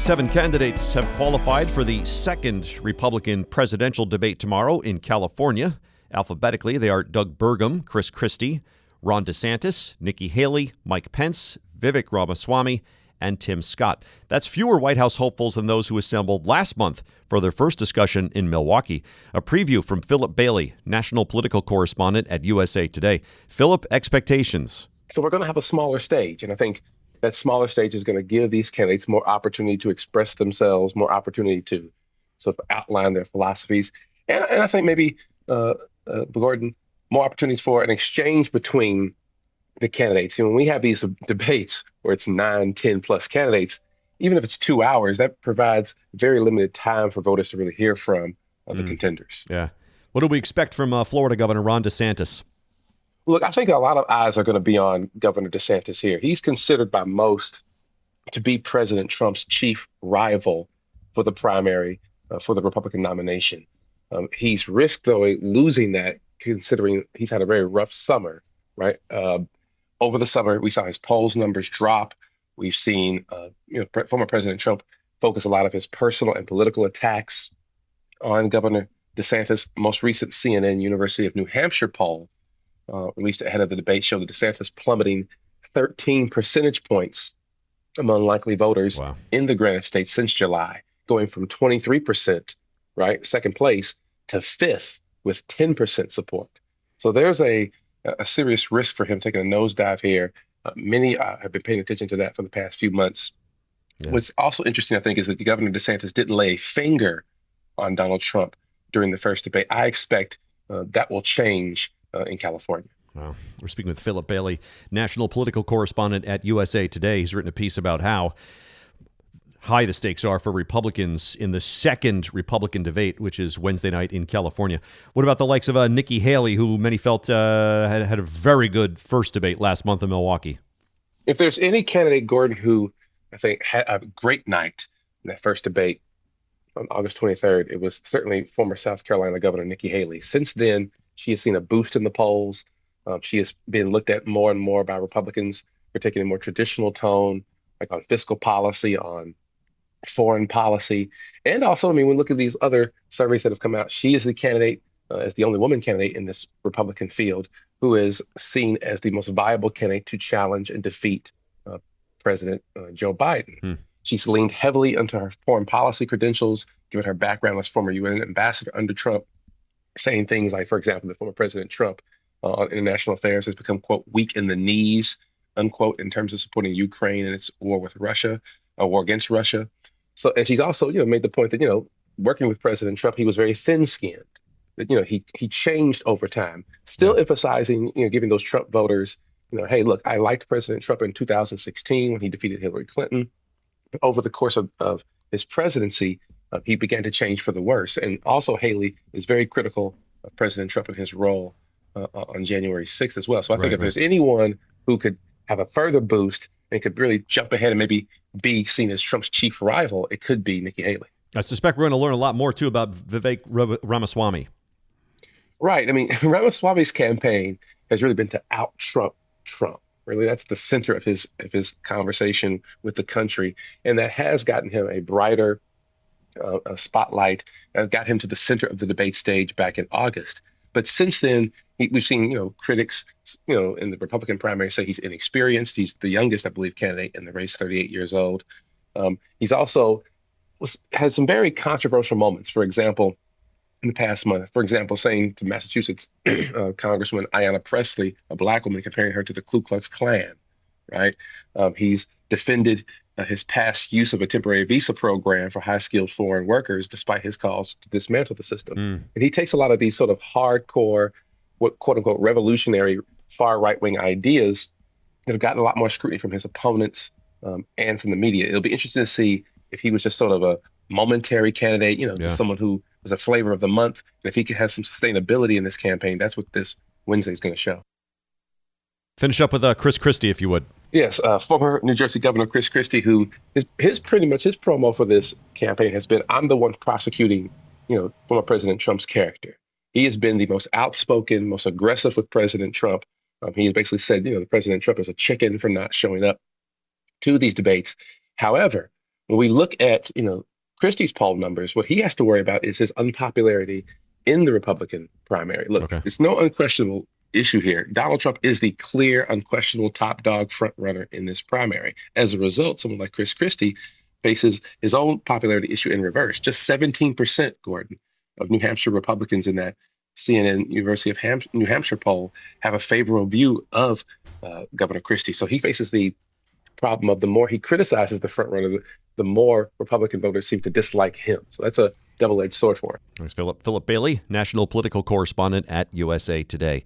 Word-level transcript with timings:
Seven 0.00 0.30
candidates 0.30 0.94
have 0.94 1.04
qualified 1.16 1.68
for 1.68 1.84
the 1.84 2.02
second 2.06 2.78
Republican 2.82 3.44
presidential 3.44 4.06
debate 4.06 4.38
tomorrow 4.38 4.80
in 4.80 4.98
California. 4.98 5.78
Alphabetically, 6.12 6.78
they 6.78 6.88
are 6.88 7.04
Doug 7.04 7.36
Burgum, 7.36 7.84
Chris 7.84 8.08
Christie, 8.08 8.62
Ron 9.02 9.26
DeSantis, 9.26 9.94
Nikki 10.00 10.28
Haley, 10.28 10.72
Mike 10.86 11.12
Pence, 11.12 11.58
Vivek 11.78 12.12
Ramaswamy, 12.12 12.82
and 13.20 13.38
Tim 13.38 13.60
Scott. 13.60 14.02
That's 14.28 14.46
fewer 14.46 14.78
White 14.80 14.96
House 14.96 15.16
hopefuls 15.16 15.54
than 15.54 15.66
those 15.66 15.88
who 15.88 15.98
assembled 15.98 16.46
last 16.46 16.78
month 16.78 17.02
for 17.28 17.38
their 17.38 17.52
first 17.52 17.78
discussion 17.78 18.32
in 18.34 18.48
Milwaukee. 18.48 19.04
A 19.34 19.42
preview 19.42 19.84
from 19.84 20.00
Phillip 20.00 20.34
Bailey, 20.34 20.74
national 20.86 21.26
political 21.26 21.60
correspondent 21.60 22.26
at 22.28 22.42
USA 22.46 22.88
Today. 22.88 23.20
Phillip, 23.48 23.84
expectations. 23.90 24.88
So 25.10 25.20
we're 25.20 25.30
going 25.30 25.42
to 25.42 25.46
have 25.46 25.58
a 25.58 25.62
smaller 25.62 25.98
stage, 25.98 26.42
and 26.42 26.50
I 26.50 26.56
think 26.56 26.80
that 27.20 27.34
smaller 27.34 27.68
stage 27.68 27.94
is 27.94 28.04
going 28.04 28.16
to 28.16 28.22
give 28.22 28.50
these 28.50 28.70
candidates 28.70 29.08
more 29.08 29.28
opportunity 29.28 29.76
to 29.78 29.90
express 29.90 30.34
themselves, 30.34 30.96
more 30.96 31.12
opportunity 31.12 31.62
to 31.62 31.90
sort 32.38 32.58
of 32.58 32.64
outline 32.70 33.12
their 33.12 33.24
philosophies, 33.24 33.92
and, 34.28 34.44
and 34.50 34.62
I 34.62 34.66
think 34.66 34.86
maybe 34.86 35.16
uh, 35.48 35.74
uh, 36.06 36.24
Gordon 36.26 36.74
more 37.10 37.24
opportunities 37.24 37.60
for 37.60 37.82
an 37.82 37.90
exchange 37.90 38.52
between 38.52 39.14
the 39.80 39.88
candidates. 39.88 40.38
You 40.38 40.44
know, 40.44 40.50
when 40.50 40.56
we 40.56 40.66
have 40.66 40.82
these 40.82 41.00
debates 41.26 41.84
where 42.02 42.14
it's 42.14 42.28
nine, 42.28 42.72
ten 42.72 43.00
plus 43.00 43.26
candidates, 43.26 43.80
even 44.18 44.38
if 44.38 44.44
it's 44.44 44.58
two 44.58 44.82
hours, 44.82 45.18
that 45.18 45.40
provides 45.40 45.94
very 46.14 46.40
limited 46.40 46.72
time 46.72 47.10
for 47.10 47.20
voters 47.20 47.50
to 47.50 47.56
really 47.56 47.74
hear 47.74 47.96
from 47.96 48.36
uh, 48.68 48.74
the 48.74 48.82
mm. 48.82 48.88
contenders. 48.88 49.44
Yeah. 49.50 49.70
What 50.12 50.20
do 50.20 50.26
we 50.26 50.38
expect 50.38 50.74
from 50.74 50.92
uh, 50.92 51.04
Florida 51.04 51.36
Governor 51.36 51.62
Ron 51.62 51.82
DeSantis? 51.82 52.42
Look, 53.26 53.42
I 53.42 53.50
think 53.50 53.68
a 53.68 53.78
lot 53.78 53.96
of 53.96 54.06
eyes 54.08 54.38
are 54.38 54.44
going 54.44 54.54
to 54.54 54.60
be 54.60 54.78
on 54.78 55.10
Governor 55.18 55.50
DeSantis 55.50 56.00
here. 56.00 56.18
He's 56.18 56.40
considered 56.40 56.90
by 56.90 57.04
most 57.04 57.64
to 58.32 58.40
be 58.40 58.58
President 58.58 59.10
Trump's 59.10 59.44
chief 59.44 59.88
rival 60.02 60.68
for 61.12 61.22
the 61.22 61.32
primary 61.32 62.00
uh, 62.30 62.38
for 62.38 62.54
the 62.54 62.62
Republican 62.62 63.02
nomination. 63.02 63.66
Um, 64.12 64.28
he's 64.36 64.68
risked, 64.68 65.04
though, 65.04 65.24
losing 65.40 65.92
that, 65.92 66.18
considering 66.38 67.04
he's 67.14 67.30
had 67.30 67.42
a 67.42 67.46
very 67.46 67.64
rough 67.64 67.92
summer, 67.92 68.42
right? 68.76 68.96
Uh, 69.10 69.40
over 70.00 70.18
the 70.18 70.26
summer, 70.26 70.58
we 70.58 70.70
saw 70.70 70.84
his 70.84 70.98
polls 70.98 71.36
numbers 71.36 71.68
drop. 71.68 72.14
We've 72.56 72.74
seen, 72.74 73.26
uh, 73.30 73.48
you 73.66 73.80
know, 73.80 73.86
pre- 73.86 74.06
former 74.06 74.26
President 74.26 74.60
Trump 74.60 74.82
focus 75.20 75.44
a 75.44 75.48
lot 75.48 75.66
of 75.66 75.72
his 75.72 75.86
personal 75.86 76.34
and 76.34 76.46
political 76.46 76.84
attacks 76.84 77.54
on 78.22 78.48
Governor 78.48 78.88
DeSantis. 79.16 79.68
Most 79.76 80.02
recent 80.02 80.32
CNN 80.32 80.80
University 80.80 81.26
of 81.26 81.36
New 81.36 81.46
Hampshire 81.46 81.88
poll 81.88 82.28
uh, 82.92 83.10
released 83.16 83.42
ahead 83.42 83.60
of 83.60 83.68
the 83.68 83.76
debate 83.76 84.04
showed 84.04 84.20
that 84.20 84.30
DeSantis 84.30 84.74
plummeting 84.74 85.28
13 85.74 86.28
percentage 86.28 86.84
points 86.84 87.34
among 87.98 88.24
likely 88.24 88.56
voters 88.56 88.98
wow. 88.98 89.16
in 89.30 89.46
the 89.46 89.54
Granite 89.54 89.84
State 89.84 90.08
since 90.08 90.32
July, 90.32 90.82
going 91.06 91.26
from 91.26 91.46
23%, 91.46 92.54
right, 92.96 93.26
second 93.26 93.54
place, 93.54 93.94
to 94.28 94.40
fifth 94.40 95.00
with 95.24 95.46
10% 95.48 96.12
support. 96.12 96.48
So 96.98 97.12
there's 97.12 97.40
a, 97.40 97.70
a 98.04 98.24
serious 98.24 98.70
risk 98.70 98.94
for 98.94 99.04
him 99.04 99.20
taking 99.20 99.40
a 99.40 99.44
nosedive 99.44 100.00
here. 100.00 100.32
Uh, 100.64 100.72
many 100.76 101.16
uh, 101.16 101.36
have 101.42 101.52
been 101.52 101.62
paying 101.62 101.80
attention 101.80 102.08
to 102.08 102.16
that 102.16 102.36
for 102.36 102.42
the 102.42 102.48
past 102.48 102.78
few 102.78 102.90
months. 102.90 103.32
Yeah. 103.98 104.12
What's 104.12 104.32
also 104.38 104.64
interesting, 104.64 104.96
I 104.96 105.00
think, 105.00 105.18
is 105.18 105.26
that 105.26 105.38
the 105.38 105.44
Governor 105.44 105.70
DeSantis 105.70 106.12
didn't 106.12 106.34
lay 106.34 106.50
a 106.50 106.56
finger 106.56 107.24
on 107.76 107.94
Donald 107.94 108.20
Trump 108.20 108.56
during 108.92 109.10
the 109.10 109.16
first 109.16 109.44
debate. 109.44 109.66
I 109.70 109.86
expect 109.86 110.38
uh, 110.68 110.84
that 110.90 111.10
will 111.10 111.22
change 111.22 111.92
uh, 112.14 112.22
in 112.24 112.38
California. 112.38 112.88
Wow. 113.14 113.34
We're 113.60 113.68
speaking 113.68 113.90
with 113.90 114.00
Phillip 114.00 114.26
Bailey, 114.26 114.60
national 114.90 115.28
political 115.28 115.64
correspondent 115.64 116.24
at 116.26 116.44
USA 116.44 116.86
Today. 116.86 117.20
He's 117.20 117.34
written 117.34 117.48
a 117.48 117.52
piece 117.52 117.76
about 117.76 118.00
how 118.00 118.34
high 119.60 119.84
the 119.84 119.92
stakes 119.92 120.24
are 120.24 120.38
for 120.38 120.52
Republicans 120.52 121.34
in 121.34 121.50
the 121.50 121.60
second 121.60 122.32
Republican 122.32 122.82
debate, 122.82 123.20
which 123.20 123.38
is 123.38 123.58
Wednesday 123.58 123.90
night 123.90 124.12
in 124.12 124.26
California. 124.26 124.80
What 125.12 125.22
about 125.22 125.38
the 125.38 125.46
likes 125.46 125.68
of 125.68 125.76
uh, 125.76 125.88
Nikki 125.88 126.18
Haley, 126.18 126.54
who 126.54 126.78
many 126.78 126.96
felt 126.96 127.28
uh, 127.28 127.88
had, 127.88 128.02
had 128.02 128.18
a 128.18 128.22
very 128.22 128.68
good 128.68 128.98
first 128.98 129.34
debate 129.34 129.60
last 129.60 129.84
month 129.84 130.02
in 130.02 130.08
Milwaukee? 130.08 130.58
If 131.26 131.36
there's 131.38 131.58
any 131.58 131.82
candidate, 131.82 132.26
Gordon, 132.26 132.56
who 132.56 132.92
I 133.32 133.36
think 133.36 133.62
had 133.62 133.84
a 133.86 133.98
great 133.98 134.48
night 134.48 134.86
in 135.24 135.28
that 135.28 135.40
first 135.40 135.64
debate 135.64 136.00
on 136.76 136.86
August 136.90 137.20
23rd, 137.20 137.70
it 137.70 137.80
was 137.80 138.00
certainly 138.04 138.44
former 138.44 138.76
South 138.76 139.04
Carolina 139.04 139.38
Governor 139.38 139.64
Nikki 139.64 139.88
Haley. 139.88 140.20
Since 140.20 140.54
then, 140.54 140.90
she 141.14 141.32
has 141.32 141.40
seen 141.40 141.56
a 141.56 141.60
boost 141.60 141.96
in 141.96 142.04
the 142.04 142.10
polls. 142.10 142.64
Um, 143.06 143.20
she 143.20 143.38
has 143.38 143.54
been 143.68 143.90
looked 143.90 144.10
at 144.10 144.26
more 144.26 144.50
and 144.50 144.60
more 144.60 144.84
by 144.84 144.96
Republicans 144.96 145.64
for 145.92 145.98
taking 145.98 146.22
a 146.22 146.24
more 146.24 146.38
traditional 146.38 146.92
tone, 146.92 147.44
like 147.80 147.92
on 147.92 148.02
fiscal 148.04 148.36
policy, 148.36 148.96
on 148.96 149.34
foreign 150.08 150.46
policy, 150.46 151.10
and 151.44 151.62
also, 151.62 151.90
I 151.90 151.92
mean, 151.92 152.06
when 152.06 152.16
we 152.16 152.18
look 152.18 152.30
at 152.30 152.36
these 152.36 152.56
other 152.60 152.92
surveys 153.08 153.42
that 153.42 153.52
have 153.52 153.60
come 153.60 153.74
out, 153.74 153.90
she 153.90 154.14
is 154.14 154.24
the 154.24 154.34
candidate, 154.34 154.82
uh, 155.10 155.16
as 155.16 155.34
the 155.34 155.44
only 155.44 155.58
woman 155.58 155.80
candidate 155.80 156.16
in 156.16 156.24
this 156.24 156.46
Republican 156.62 157.08
field, 157.10 157.48
who 157.80 157.94
is 157.94 158.22
seen 158.38 158.78
as 158.82 159.00
the 159.00 159.10
most 159.10 159.28
viable 159.28 159.70
candidate 159.70 160.06
to 160.06 160.18
challenge 160.18 160.70
and 160.70 160.82
defeat 160.82 161.32
uh, 161.66 161.78
President 162.22 162.62
uh, 162.76 162.90
Joe 162.92 163.14
Biden. 163.14 163.60
Hmm. 163.60 163.74
She's 164.02 164.26
leaned 164.26 164.52
heavily 164.52 164.94
into 164.94 165.18
her 165.18 165.32
foreign 165.44 165.66
policy 165.66 166.06
credentials, 166.06 166.66
given 166.90 167.04
her 167.04 167.14
background 167.14 167.58
as 167.58 167.68
former 167.68 167.90
UN 167.90 168.22
ambassador 168.22 168.70
under 168.74 168.94
Trump 168.94 169.24
saying 169.96 170.26
things 170.26 170.52
like, 170.52 170.68
for 170.68 170.78
example, 170.78 171.08
the 171.08 171.14
former 171.14 171.32
President 171.32 171.70
Trump 171.70 172.02
uh, 172.42 172.52
on 172.52 172.72
international 172.72 173.14
affairs 173.14 173.46
has 173.46 173.54
become, 173.54 173.78
quote, 173.78 174.04
weak 174.10 174.36
in 174.36 174.46
the 174.46 174.56
knees, 174.56 175.18
unquote, 175.56 176.00
in 176.00 176.10
terms 176.10 176.32
of 176.32 176.40
supporting 176.40 176.74
Ukraine 176.74 177.26
and 177.26 177.34
its 177.34 177.50
war 177.60 177.78
with 177.78 177.96
Russia, 177.96 178.40
a 178.78 178.86
war 178.86 179.02
against 179.02 179.30
Russia. 179.30 179.68
So, 180.14 180.32
and 180.36 180.46
she's 180.46 180.60
also, 180.60 180.88
you 180.90 180.98
know, 180.98 181.06
made 181.06 181.22
the 181.22 181.28
point 181.28 181.50
that, 181.50 181.60
you 181.60 181.68
know, 181.68 181.88
working 182.18 182.48
with 182.48 182.60
President 182.60 182.98
Trump, 182.98 183.16
he 183.16 183.24
was 183.24 183.36
very 183.36 183.54
thin-skinned. 183.54 184.24
That, 184.76 184.90
you 184.90 184.96
know, 184.96 185.02
he 185.02 185.24
he 185.36 185.48
changed 185.48 186.02
over 186.06 186.28
time, 186.28 186.64
still 186.84 187.14
yeah. 187.14 187.20
emphasizing, 187.20 187.92
you 187.94 188.04
know, 188.04 188.08
giving 188.08 188.28
those 188.30 188.42
Trump 188.42 188.70
voters, 188.72 189.18
you 189.50 189.58
know, 189.58 189.66
hey, 189.66 189.82
look, 189.82 190.00
I 190.06 190.16
liked 190.16 190.48
President 190.48 190.82
Trump 190.82 191.02
in 191.02 191.12
2016 191.12 192.12
when 192.12 192.20
he 192.20 192.28
defeated 192.28 192.60
Hillary 192.60 192.86
Clinton. 192.86 193.30
But 193.90 194.00
over 194.02 194.22
the 194.22 194.30
course 194.30 194.56
of, 194.56 194.70
of 194.78 195.04
his 195.32 195.44
presidency, 195.44 196.20
uh, 196.52 196.60
he 196.64 196.76
began 196.76 197.02
to 197.04 197.10
change 197.10 197.42
for 197.42 197.52
the 197.52 197.62
worse. 197.62 197.96
And 197.96 198.20
also, 198.24 198.56
Haley 198.56 198.96
is 199.12 199.26
very 199.26 199.46
critical 199.46 199.96
of 200.24 200.34
President 200.36 200.70
Trump 200.70 200.88
and 200.88 200.96
his 200.96 201.14
role 201.14 201.54
uh, 201.96 202.06
uh 202.14 202.24
on 202.28 202.44
January 202.44 202.84
6th 202.84 203.16
as 203.16 203.26
well. 203.26 203.42
So 203.42 203.54
I 203.54 203.56
think 203.56 203.72
if 203.72 203.72
right. 203.72 203.80
there's 203.80 203.96
anyone 203.96 204.58
who 204.86 204.98
could 204.98 205.16
have 205.46 205.58
a 205.58 205.66
further 205.66 206.00
boost 206.00 206.48
and 206.70 206.80
could 206.80 206.98
really 206.98 207.20
jump 207.26 207.52
ahead 207.52 207.72
and 207.72 207.78
maybe 207.78 208.06
be 208.40 208.64
seen 208.64 208.90
as 208.90 209.02
Trump's 209.02 209.28
chief 209.28 209.60
rival, 209.60 210.06
it 210.10 210.20
could 210.20 210.44
be 210.44 210.60
Nikki 210.60 210.82
Haley. 210.82 211.08
I 211.34 211.42
suspect 211.42 211.78
we're 211.78 211.84
going 211.84 211.90
to 211.92 211.96
learn 211.96 212.12
a 212.12 212.16
lot 212.16 212.34
more 212.34 212.52
too 212.52 212.66
about 212.66 212.92
Vivek 212.92 213.40
Ramaswamy. 213.82 214.48
Right. 215.60 215.88
I 215.88 215.92
mean, 215.92 216.08
Ramaswamy's 216.22 216.92
campaign 216.92 217.58
has 217.90 218.02
really 218.02 218.14
been 218.14 218.28
to 218.28 218.42
out 218.50 218.76
Trump 218.78 219.14
Trump. 219.44 219.80
Really, 220.06 220.26
that's 220.26 220.44
the 220.44 220.56
center 220.56 220.94
of 220.94 221.04
his 221.04 221.28
of 221.38 221.52
his 221.52 221.72
conversation 221.82 222.62
with 222.82 222.94
the 222.94 223.04
country, 223.04 223.54
and 223.84 223.98
that 223.98 224.10
has 224.10 224.44
gotten 224.44 224.70
him 224.70 224.88
a 224.90 225.00
brighter, 225.00 225.60
uh, 226.42 226.58
a 226.66 226.76
spotlight 226.76 227.44
got 227.90 228.06
him 228.06 228.18
to 228.18 228.26
the 228.26 228.36
center 228.36 228.66
of 228.66 228.78
the 228.78 228.86
debate 228.86 229.14
stage 229.14 229.56
back 229.56 229.78
in 229.78 229.86
August. 229.90 230.42
But 230.72 230.86
since 230.86 231.20
then, 231.20 231.52
he, 231.78 231.88
we've 231.92 232.04
seen 232.04 232.30
you 232.30 232.38
know 232.38 232.54
critics 232.56 233.04
you 233.46 233.54
know 233.54 233.74
in 233.74 233.90
the 233.90 233.98
Republican 233.98 234.38
primary 234.38 234.70
say 234.70 234.84
he's 234.84 234.98
inexperienced. 234.98 235.76
He's 235.76 235.94
the 235.94 236.08
youngest, 236.08 236.46
I 236.46 236.50
believe, 236.50 236.74
candidate 236.74 237.12
in 237.14 237.24
the 237.24 237.32
race, 237.32 237.56
38 237.56 237.90
years 237.90 238.12
old. 238.12 238.44
Um, 238.94 239.18
he's 239.38 239.52
also 239.52 240.02
was, 240.58 240.78
had 240.92 241.12
some 241.12 241.26
very 241.26 241.50
controversial 241.50 242.16
moments. 242.16 242.50
For 242.50 242.62
example, 242.62 243.16
in 243.82 243.88
the 243.88 243.94
past 243.94 244.26
month, 244.26 244.50
for 244.52 244.62
example, 244.62 244.96
saying 244.96 245.34
to 245.34 245.44
Massachusetts 245.46 246.08
uh, 246.26 246.72
Congresswoman 246.76 247.26
Ayanna 247.30 247.62
Pressley, 247.64 248.16
a 248.28 248.36
black 248.36 248.64
woman, 248.64 248.82
comparing 248.82 249.12
her 249.12 249.22
to 249.22 249.32
the 249.32 249.42
Ku 249.42 249.62
Klux 249.62 249.88
Klan, 249.88 250.34
right? 250.92 251.14
Um, 251.56 251.74
he's 251.74 252.06
defended 252.28 252.84
uh, 253.18 253.24
his 253.24 253.42
past 253.42 253.92
use 253.92 254.12
of 254.12 254.22
a 254.22 254.26
temporary 254.26 254.64
visa 254.64 254.94
program 254.94 255.50
for 255.50 255.60
high 255.60 255.78
skilled 255.78 256.10
foreign 256.10 256.46
workers, 256.46 256.88
despite 256.88 257.22
his 257.22 257.36
calls 257.36 257.74
to 257.82 257.88
dismantle 257.88 258.36
the 258.36 258.42
system. 258.42 258.76
Mm. 258.76 259.02
And 259.14 259.22
he 259.22 259.30
takes 259.30 259.52
a 259.52 259.56
lot 259.56 259.70
of 259.70 259.78
these 259.78 259.96
sort 259.96 260.10
of 260.10 260.18
hardcore, 260.20 261.10
what 261.58 261.78
quote 261.78 261.98
unquote 261.98 262.20
revolutionary 262.20 262.98
far 263.28 263.58
right 263.58 263.80
wing 263.80 263.98
ideas 263.98 264.70
that 265.26 265.32
have 265.32 265.40
gotten 265.40 265.58
a 265.58 265.62
lot 265.62 265.76
more 265.76 265.90
scrutiny 265.90 266.18
from 266.18 266.30
his 266.30 266.44
opponents 266.44 267.10
um, 267.42 267.66
and 267.76 268.00
from 268.00 268.10
the 268.10 268.16
media. 268.16 268.46
It'll 268.46 268.60
be 268.60 268.72
interesting 268.72 269.02
to 269.02 269.06
see 269.06 269.44
if 269.70 269.80
he 269.80 269.90
was 269.90 270.02
just 270.02 270.16
sort 270.16 270.32
of 270.32 270.42
a 270.42 270.58
momentary 270.88 271.52
candidate, 271.52 271.98
you 271.98 272.06
know, 272.06 272.16
yeah. 272.18 272.28
someone 272.28 272.56
who 272.56 272.82
was 273.02 273.12
a 273.12 273.16
flavor 273.16 273.52
of 273.52 273.60
the 273.60 273.68
month. 273.68 274.02
And 274.24 274.28
if 274.28 274.34
he 274.34 274.44
could 274.44 274.56
have 274.56 274.70
some 274.70 274.84
sustainability 274.84 275.56
in 275.56 275.64
this 275.64 275.76
campaign, 275.76 276.18
that's 276.18 276.36
what 276.36 276.50
this 276.52 276.76
Wednesday 277.06 277.32
is 277.32 277.40
going 277.40 277.54
to 277.54 277.60
show. 277.60 277.82
Finish 279.20 279.42
up 279.42 279.52
with 279.52 279.62
uh, 279.62 279.74
Chris 279.74 279.98
Christie, 279.98 280.30
if 280.30 280.40
you 280.40 280.48
would. 280.48 280.64
Yes, 280.92 281.20
uh, 281.22 281.38
former 281.38 281.78
New 281.82 281.92
Jersey 281.92 282.18
Governor 282.18 282.46
Chris 282.46 282.70
Christie, 282.70 283.02
who 283.02 283.30
is 283.54 283.66
his, 283.76 283.98
pretty 283.98 284.24
much 284.26 284.44
his 284.44 284.56
promo 284.56 284.96
for 284.96 285.04
this 285.04 285.34
campaign 285.52 285.92
has 285.92 286.06
been, 286.06 286.22
"I'm 286.30 286.48
the 286.48 286.56
one 286.56 286.72
prosecuting, 286.72 287.50
you 287.86 287.96
know, 287.96 288.14
former 288.28 288.40
President 288.40 288.80
Trump's 288.80 289.04
character." 289.04 289.58
He 289.92 290.06
has 290.06 290.16
been 290.16 290.38
the 290.38 290.46
most 290.46 290.68
outspoken, 290.72 291.50
most 291.50 291.66
aggressive 291.66 292.16
with 292.16 292.30
President 292.30 292.74
Trump. 292.74 293.04
Um, 293.42 293.52
he 293.52 293.66
has 293.66 293.74
basically 293.74 293.98
said, 293.98 294.24
you 294.24 294.32
know, 294.32 294.40
the 294.40 294.46
President 294.46 294.82
Trump 294.82 294.98
is 294.98 295.10
a 295.10 295.12
chicken 295.12 295.58
for 295.58 295.68
not 295.68 295.92
showing 295.92 296.24
up 296.24 296.38
to 297.20 297.36
these 297.36 297.52
debates. 297.52 297.96
However, 298.36 298.90
when 299.26 299.38
we 299.38 299.50
look 299.50 299.74
at, 299.80 300.10
you 300.16 300.22
know, 300.22 300.46
Christie's 300.76 301.12
poll 301.12 301.36
numbers, 301.36 301.76
what 301.76 301.84
he 301.84 301.98
has 301.98 302.14
to 302.14 302.24
worry 302.24 302.40
about 302.40 302.64
is 302.64 302.78
his 302.78 302.90
unpopularity 302.96 303.84
in 304.24 304.46
the 304.46 304.52
Republican 304.54 305.10
primary. 305.26 305.66
Look, 305.68 305.82
okay. 305.82 306.00
it's 306.06 306.20
no 306.20 306.38
unquestionable 306.38 307.06
issue 307.32 307.60
here. 307.60 307.88
Donald 307.92 308.20
Trump 308.20 308.38
is 308.42 308.60
the 308.60 308.72
clear, 308.72 309.24
unquestionable 309.28 309.90
top 309.90 310.22
dog 310.22 310.50
front 310.50 310.74
runner 310.76 311.08
in 311.12 311.24
this 311.24 311.40
primary. 311.40 311.94
As 312.16 312.34
a 312.34 312.38
result, 312.38 312.80
someone 312.80 312.98
like 312.98 313.12
Chris 313.12 313.34
Christie 313.34 313.76
faces 314.22 314.60
his 314.80 314.94
own 314.94 315.18
popularity 315.20 315.72
issue 315.72 315.90
in 315.90 316.02
reverse. 316.02 316.40
Just 316.40 316.68
17%, 316.68 317.54
Gordon, 317.62 317.98
of 318.38 318.50
New 318.50 318.58
Hampshire 318.58 318.90
Republicans 318.90 319.46
in 319.46 319.56
that 319.56 319.76
CNN 320.16 320.70
University 320.70 321.10
of 321.10 321.18
Ham- 321.18 321.40
New 321.52 321.66
Hampshire 321.66 321.96
poll 321.96 322.34
have 322.60 322.74
a 322.74 322.78
favorable 322.78 323.26
view 323.26 323.66
of 323.72 324.04
uh, 324.42 324.64
Governor 324.74 325.00
Christie. 325.00 325.32
So 325.32 325.46
he 325.46 325.58
faces 325.58 325.90
the 325.90 326.14
problem 326.76 327.10
of 327.10 327.20
the 327.20 327.26
more 327.26 327.46
he 327.46 327.58
criticizes 327.58 328.20
the 328.20 328.28
front 328.28 328.50
runner, 328.50 328.68
the, 328.68 328.82
the 329.16 329.24
more 329.24 329.70
Republican 329.78 330.20
voters 330.20 330.48
seem 330.48 330.60
to 330.60 330.70
dislike 330.70 331.16
him. 331.16 331.44
So 331.48 331.62
that's 331.62 331.78
a 331.78 331.92
double-edged 332.18 332.54
sword 332.54 332.78
for 332.78 332.94
him. 332.94 333.00
Thanks, 333.16 333.34
Phillip. 333.34 333.62
Phillip 333.62 333.86
Bailey, 333.86 334.20
national 334.28 334.66
political 334.66 335.02
correspondent 335.02 335.66
at 335.68 335.88
USA 335.92 336.42
Today. 336.42 336.78